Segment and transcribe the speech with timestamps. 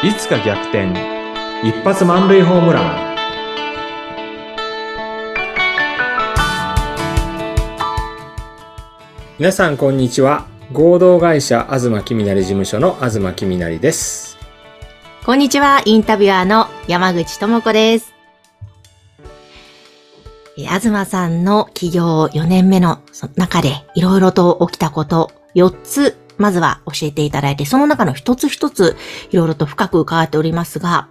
[0.00, 0.92] いつか逆転。
[1.64, 3.16] 一発満塁ホームラン。
[9.40, 10.46] 皆さんこんにちは。
[10.72, 14.38] 合同会社東きみなり事務所の東きみなりです。
[15.26, 18.14] こんにちは、インタビュアーの山口智子です。
[20.54, 23.00] 東さんの起業4年目の
[23.34, 28.96] 中でいろいろと起きたこと4つ、まずは教えていただいて、その中の一つ一つ
[29.30, 31.08] いろいろと深く伺っておりますが、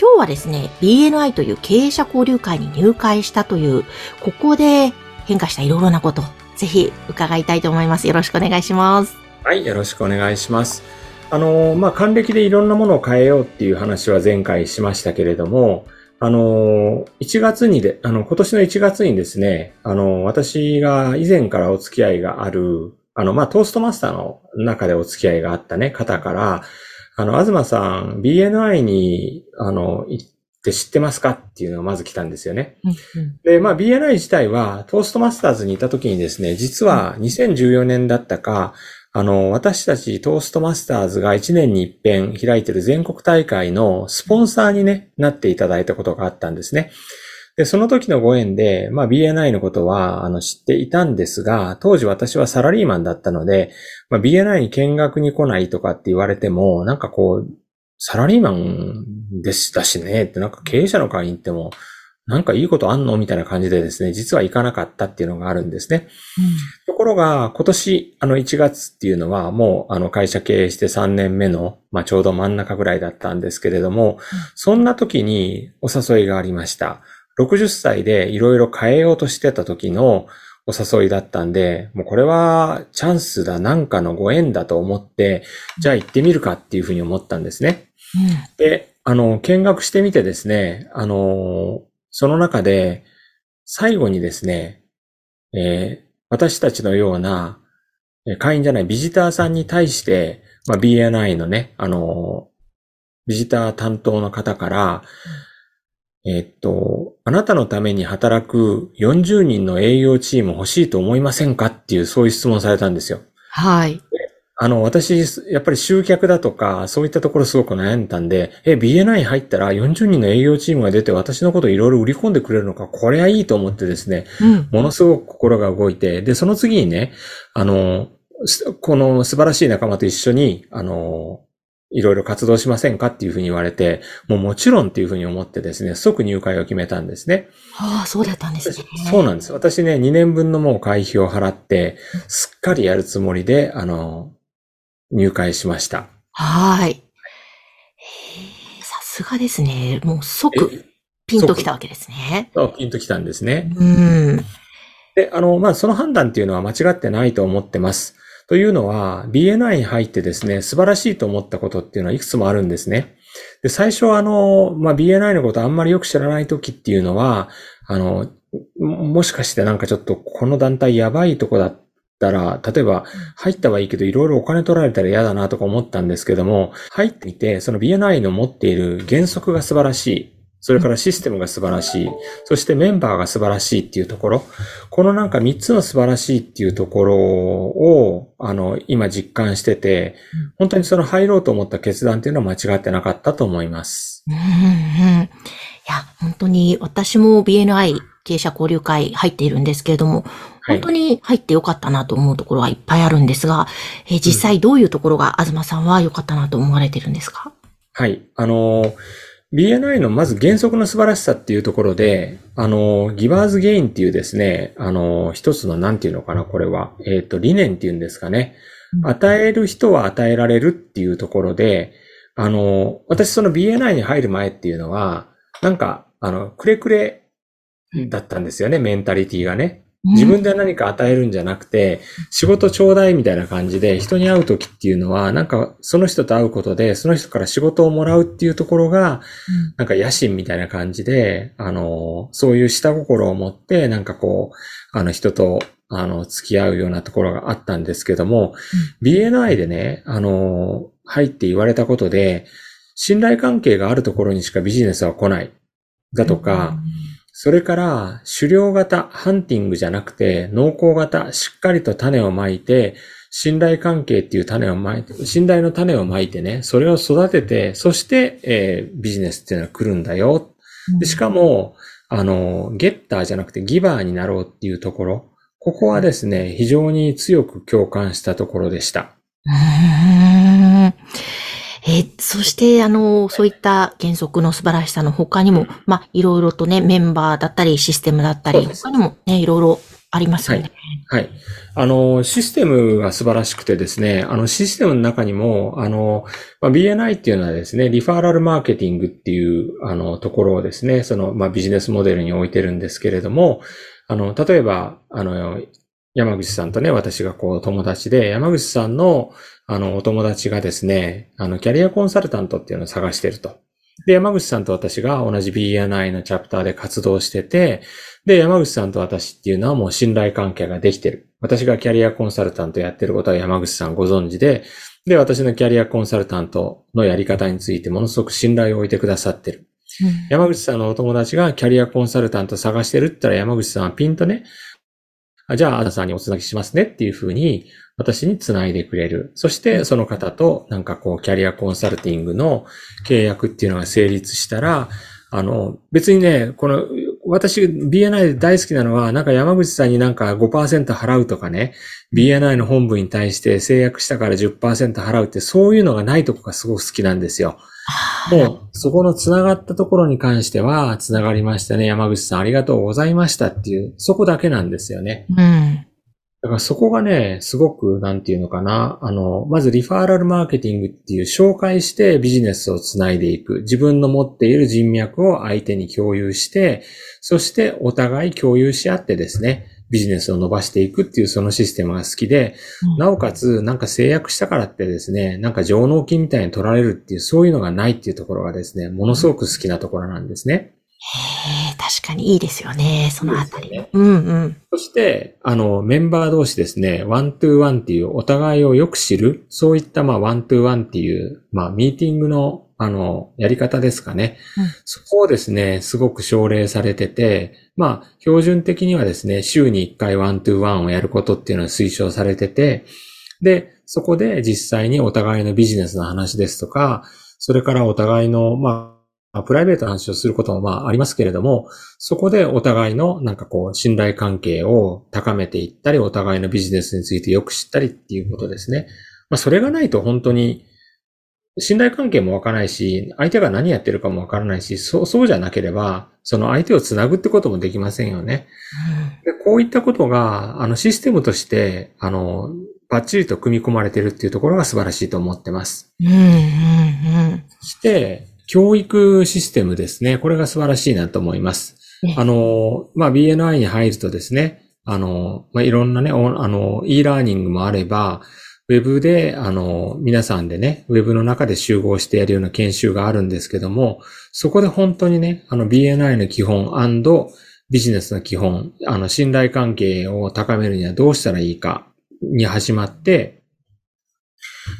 [0.00, 3.84] 今日はですね、BNI という経営者交流会に入会したという、
[4.20, 4.92] ここで
[5.26, 6.22] 変化したいろいろなこと、
[6.56, 8.06] ぜひ伺いたいと思います。
[8.06, 9.20] よろしくお願いします。
[9.42, 10.82] はいよろしくお願いします
[11.30, 15.86] あのまあ還暦でいろんなものを変えようっていう話は前回しましたけれども
[16.22, 26.62] あの、1月にで、あの、今年の1月にですね、あの、私が以前からお付き合いがある、あの、まあ、トーストマスターの中でお付き合いがあったね、方から、
[27.16, 30.26] あの、東さん、BNI に、あの、行っ
[30.62, 32.78] て知ってますかっていうのがまず来たんですよね。
[33.44, 38.74] で、まあ、BNI 自体は、トーストマスターズにいた時にですね、実は2014年だったか、
[39.12, 46.92] あの、私たちトーストマスターズが1年に一遍開いてる全国大会のスポンサーにね、なっていただいたことがあったんですね。
[47.60, 53.70] で、その時のご縁で、まあ BNI のことは、あの、知っていたんですが、当時私はサラリーマンだったので、
[54.08, 57.48] まあ BNI に見学に来ないとかって言われても、なんかこう、
[57.98, 59.04] サラリーマン
[59.42, 61.70] でしたしね、ってなんか経営者の会に行っても、
[62.26, 66.08] なんかいいことあんのみたいな感じでですね、実は行かなかったっていうのがあるんですね。
[66.86, 74.18] ところが、今年、あの、1月っていうのは、もう、あの、会社経営して3年目の、まあ、ちょうど真ん中ぐらいだったんですけれども、
[74.54, 77.02] そんな時にお誘いがありました。
[77.38, 80.26] 60歳でいろいろ変えようとしてた時の
[80.66, 85.44] お誘いだったんで、もうこれはチャンスだ、なんかのご縁だと思って、
[85.78, 87.90] じゃあ行ってみるかっていうふうに思ったんですね。
[88.56, 93.04] で、あの、見学してみてですね、あの、その中で、
[93.64, 94.84] 最後にですね、
[95.54, 97.58] えー私たちのような、
[98.24, 102.48] えー会員じゃないビジターさんに対して、まあ、BNI のね、あの、
[103.26, 105.02] ビジター担当の方から、
[106.24, 111.66] えーっと、あなたのために働く40人の営業チーム欲しいと思いませんか？
[111.66, 113.20] っていう、そういう質問されたんですよ。
[113.50, 114.00] はい。
[114.62, 115.18] あの、私、
[115.50, 124.68] やっぱり集客だとか、そういったところすごく悩んだんで、え、BNI 入ったら40人の営業チームが出て私のことをいろいろ売り込んでくれるのか、これはいいと思ってですね、うん。
[124.70, 127.14] ものすごく心が動いて、で、その次にね、
[127.54, 128.08] あの、
[128.44, 131.40] すこの素晴らしい仲間と一緒に、あの、
[131.90, 137.48] いろいろ活動しませんかっていうふうに言われて、もうもちろんっていうふうに思ってですね、即入会を決めたんですね。
[137.78, 138.84] ああ、そうだったんですね。
[139.10, 139.52] そうなんです。
[139.52, 141.96] 私ね、2年分のもう会費を払って、
[142.28, 144.32] すっかりやるつもりで、あの、
[145.10, 146.06] 入会しました。
[146.32, 147.02] はい。
[148.82, 150.00] さすがですね。
[150.04, 150.84] もう即
[151.26, 152.50] ピンときたわけですね。
[152.54, 153.72] そうピンときたんですね。
[153.76, 154.44] うん。
[155.14, 158.16] で、あの、まあ、その判断っていうのは間違ってないと思ってます。
[158.50, 163.14] というのは、BNI に入ってですね、素晴らしいと思ったことっていうのはいくつもあるんですね。
[163.62, 167.48] で、最初はあの、まあ、BNI のことあんまりよく知らない時っていうのは、
[167.86, 168.26] あの、
[168.80, 171.80] もしかしてなんかちょっとこの団体やばいとこだっ
[172.18, 173.04] たら、例えば
[173.36, 180.39] 入ったはいいけどいろいろお金取られたら嫌だなとか思ったんですけども、入ってみて、その BNI の持っている原則が素晴らしい。
[180.60, 182.10] それからシステムが素晴らしい。
[182.44, 184.44] そしてメンバーが素晴らしいっていうところ。
[184.90, 190.16] このなんか3つの素晴らしいっていうところを、あの、今実感してて、
[190.58, 194.22] 本当にその入ろうと思った決断っていうのは間違ってなかったと思います。
[194.28, 194.40] うんうん。
[195.22, 195.28] い
[195.88, 200.24] や、本当に私も BNI 経営者交流会入っているんですけれども、
[200.62, 203.66] はい本当に入ってよかったなと思うところはいっぱいあるんですが、
[204.06, 207.52] えー実際どういうところが東さんは良かったなと思われてるんですか？
[207.94, 208.22] はい。
[208.36, 208.92] あの、
[209.52, 216.92] BNI のまず原則の素晴らしさっていうところで、あの、ギバーズゲインっていうですね、あの、一つのなんていうのかな、これは。
[217.04, 218.54] えっ、と、理念っていうんですかね。
[218.54, 218.70] うん
[219.04, 221.92] 与える人は与えられるっていうところで、
[222.34, 225.28] あの、私その BNI に入る前っていうのは、
[225.62, 227.28] なんか、あの、くれくれ
[228.08, 229.84] だったんですよね、メンタリティがね。
[230.02, 232.00] 自分で何か与えるんじゃなくて、
[232.30, 239.20] 仕事ちょうだいみたいな感じで、人に会うときっていうのは、なんかその人と会うことで、その人から仕事をもらうっていうところが、
[239.76, 245.58] なんか野心みたいな感じで、あの、そういう下心を持って、なんかこう、あの人と、
[245.90, 248.54] あの、付き合うようなところがあったんですけども、
[249.02, 252.46] BNI でね、あの、入って言われたことで、
[252.94, 255.52] 信頼関係があるところにしかビジネスは来ない。
[256.14, 256.78] だとか、
[257.42, 262.96] それから、狩猟型、ハンティングじゃなくて、農耕型、しっかりと種をまいて、
[263.30, 270.54] 信頼関係っていう種をまいて、信頼の種をまいてね、それを育てて、そして、えー、ビジネスっていうのは来るんだよ。
[270.98, 271.76] でしかも、
[272.10, 279.16] あの、ゲッターじゃなくてギバーになろうっていうところ、ここはですね、非常に強く共感したところでした。
[281.86, 289.80] えー、そして、あの、そういった原則の素晴らしさの他にも、まあ、いろいろとね、メンバーだったり、システムだったり、他にもね、いろいろ
[290.10, 290.72] ありますよね。
[291.08, 291.22] はい。
[291.22, 291.30] はい。
[291.74, 296.24] あの、システムが素晴らしくてですね、あの、システムの中にも、あの、
[296.60, 303.60] まあ、BNI っていうのはですね、リファーラルマーケティングっていう、あの、ところをですね、その、まあ、ビジネスモデルに置いてるんですけれども、
[304.08, 305.60] あの、例えば、あの、
[306.14, 309.30] 山口さんとね、私がこう友達で、山口さんの、
[309.72, 313.60] あの、お友達がですね、あの、キャリアコンサルタントっていうのを探してると。
[314.04, 317.82] で、山口さんと私が同じ BNI のチャプターで活動してて、
[318.26, 321.30] で、山口さんと私っていうのはもう信頼関係ができてる。
[321.40, 324.64] 私がキャリアコンサルタントやってることは山口さんご存知で、
[325.06, 329.68] で、私のキャリアコンサルタントのやり方についてものすごく信頼を置いてくださってる。
[330.02, 334.69] うん、山口さんのお友達がキャリアコンサルタント探してるって言ったら山口さんはピンとね、あ
[335.56, 337.66] じゃあ、あなさんにおつなぎしますねっていうふうに、
[337.96, 339.32] 私につないでくれる。
[339.34, 342.64] そして、その方と、なんかこう、キャリアコンサルティングの
[343.06, 344.88] 契約っていうのが成立したら、
[345.32, 346.84] あの、別にね、この、
[347.24, 351.74] 私、BNI で大好きなのは、なんか山口さんになんか5%払うとかね、
[352.16, 357.58] BNI の本部に対して制約したから10%払うって、そういうのがないとこがすごく好きなんですよ。
[358.30, 361.86] もう、そこの繋がったところに関しては、繋がりましたね。
[361.86, 365.26] 山口さんありがとうございましたっていう、そこだけなんですよね。
[365.30, 365.86] うん。
[366.42, 368.98] だからそこがね、すごく、なんていうのかな。
[369.02, 373.60] あの、まずリファーラルマーケティングっていう紹介してビジネスをつないでいく。
[373.62, 376.82] 自分の持っている人脈を相手に共有して、
[377.20, 382.54] そしてお互い共有し合ってですね、ビジネスを伸ばしていくっていうそのシステムが好きで、
[382.92, 390.74] うん、なおかつなんか制約したからってですね、なんか上納金みたいに取られるっていうそういうのがないっていうところがですね、ものすごく好きなところなんですね。
[391.02, 393.70] へえ、確かにいいですよね、そのあたり。
[393.70, 394.56] ね、うんうん。
[394.70, 404.38] そして、あの、メンバー同士ですね、 one to one っていうお互いをよく知る、そういったまあ one to one っていう、まあミーティングのあの、やり方ですかね。
[404.56, 412.86] うん、そこをですね、すごく奨励されてて、まあ、標準的にはですね、週に1回 one to one をやることっていうのは推奨されてて、
[413.42, 417.02] で、そこで実際にお互いのビジネスの話ですとか、
[417.38, 418.96] それからお互いの、ま
[419.34, 421.68] あ、プライベートな話をすることもまあありますけれども、
[421.98, 428.86] そこでお互いのなんかこう信頼関係を高めていったり、お互いのビジネスについてよく知ったりっていうことですね。
[429.28, 430.64] まあそれがないと本当に
[431.60, 438.46] 信頼関係もわからないし、相手が何やってるかもわからないし、そう、そうじゃなければ、その相手をつなぐってこともできませんよね。
[439.24, 442.50] うん、でこういったことが、あの、システムとして、あの、
[442.88, 445.94] バッチリと組み込まれてるっていうところが素晴らしいと思ってます。
[446.00, 446.18] うんうんう
[447.34, 450.18] ん、そして、教育システムですね。
[450.18, 451.76] これが素晴らしいなと思います。
[452.16, 458.22] あの、まあ、BNI に入るとですね、あの、まあ、いろんなね、あの、e ラーニングもあれば、
[458.70, 464.00] ウェブで、あの、皆さんでね、ウェブの中で集合してやるような研修があるんですけども、
[464.30, 466.70] そこで本当にね、あの BNI の基本
[467.68, 471.88] ビジネスの基本、あの、信頼関係を高めるにはどうしたらいいか
[472.22, 473.42] に始まって、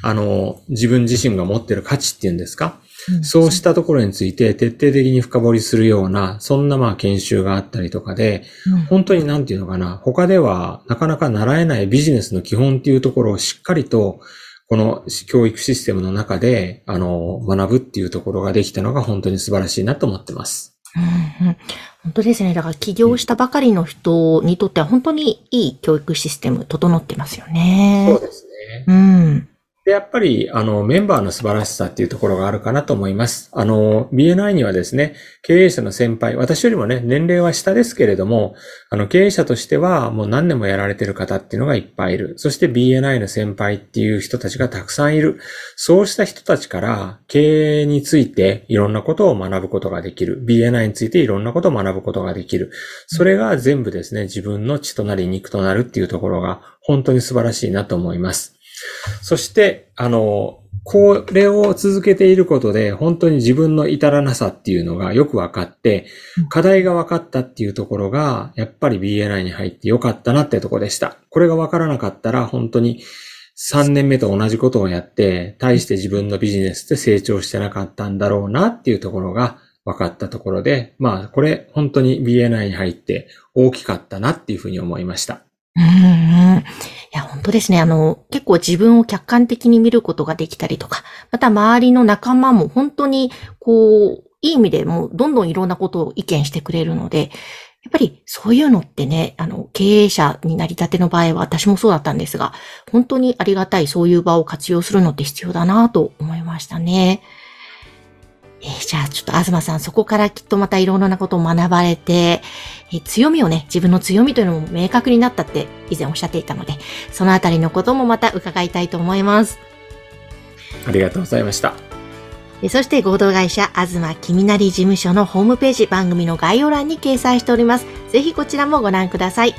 [0.04, 2.78] あの、自分自身が持ってる価値っていうんですか、
[3.22, 8.44] そうしたところについて徹底的に深掘りするような、そんなまあ研修があったりとかで、
[8.88, 14.20] 本当になんていうのかな、他ではなかなか習えないビジネスの基本っていうところをしっかりと、
[14.68, 20.78] この教育システムの中で、あの、学ぶっていうところができたのが本当に素晴らしいなと思ってます。
[20.94, 21.56] うんうん、
[22.04, 22.54] 本当ですね。
[22.54, 28.06] だから起業したばかりの人にとっては本当にいい教育システム整ってますよね。
[28.10, 28.84] そうですね。
[28.86, 29.48] うん。
[29.82, 33.48] で、やっぱり、あの、メンバーの素晴らしさっていうところがあるかなと思います。
[33.54, 38.54] あの、BNI にはですね、経営者の先輩、私よりもね、年齢は下ですけれども、
[38.90, 42.34] あの、経営者としてはもう何年もやられてる方っていうのがいっぱいいる。
[42.36, 45.40] そして BNI の先輩っていう人たちがたくさんいる。
[45.76, 50.44] そうした人たちから経営についていろんなことを学ぶことができる。
[50.46, 52.70] BNI についていろんなことを学ぶことができる。
[53.06, 58.59] それが全部ですね、自分の血となり肉となるっていうところが本当に素晴らしいなと思います。
[59.22, 66.06] そして、あの、これを続けていることで、本当に自分の至らなさっていうのがよく分かって、
[66.48, 71.18] 課題が分かったっていうところが、やっぱり BNI に入ってよかったなってとこでした。
[71.28, 73.02] これが分からなかったら、本当に
[73.72, 85.42] 3年目と同じことをやって、対して自分のビジネスで成長してなかったんだろうなっていうところが分かったところで、まあ、これ本当に BNI に入って大きかったなっていうふうに思いました。
[85.76, 86.64] うんいや、
[87.40, 87.80] 本当ですね。
[87.80, 97.30] あの、結構自分を客観的に見ることができたりとか、また周りの仲間も本当に、こう、いい意味でもうどんどんいろんなことを意見してくれるので、
[97.82, 102.52] やっぱりそういうのってね、あの、経営者になりたての場合は私もそうだったんですが、
[102.92, 107.22] 本当にありがたいそういう場を活用するのって必要だなと思いましたね。
[108.62, 112.42] えー、じゃあちょっと東さんそこからきっとまたいろんなことを学ばれて、
[112.92, 116.74] えー、強みをね、自分の強みというのも明確になったって以前おっしゃっていたので、
[117.12, 119.58] そのあたりのこともまた伺いたいと思います。
[120.86, 121.74] ありがとうございました。
[122.68, 127.86] そして合同会社、東きみなり事務所のホームページ、番組の概要欄に掲載しております。
[128.10, 129.54] ぜひこちらもご覧ください。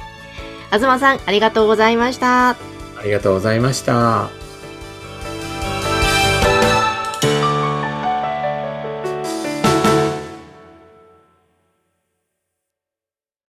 [0.71, 2.49] 東さん、ありがとうございました。
[2.49, 2.55] あ
[3.03, 4.40] りがとうございました。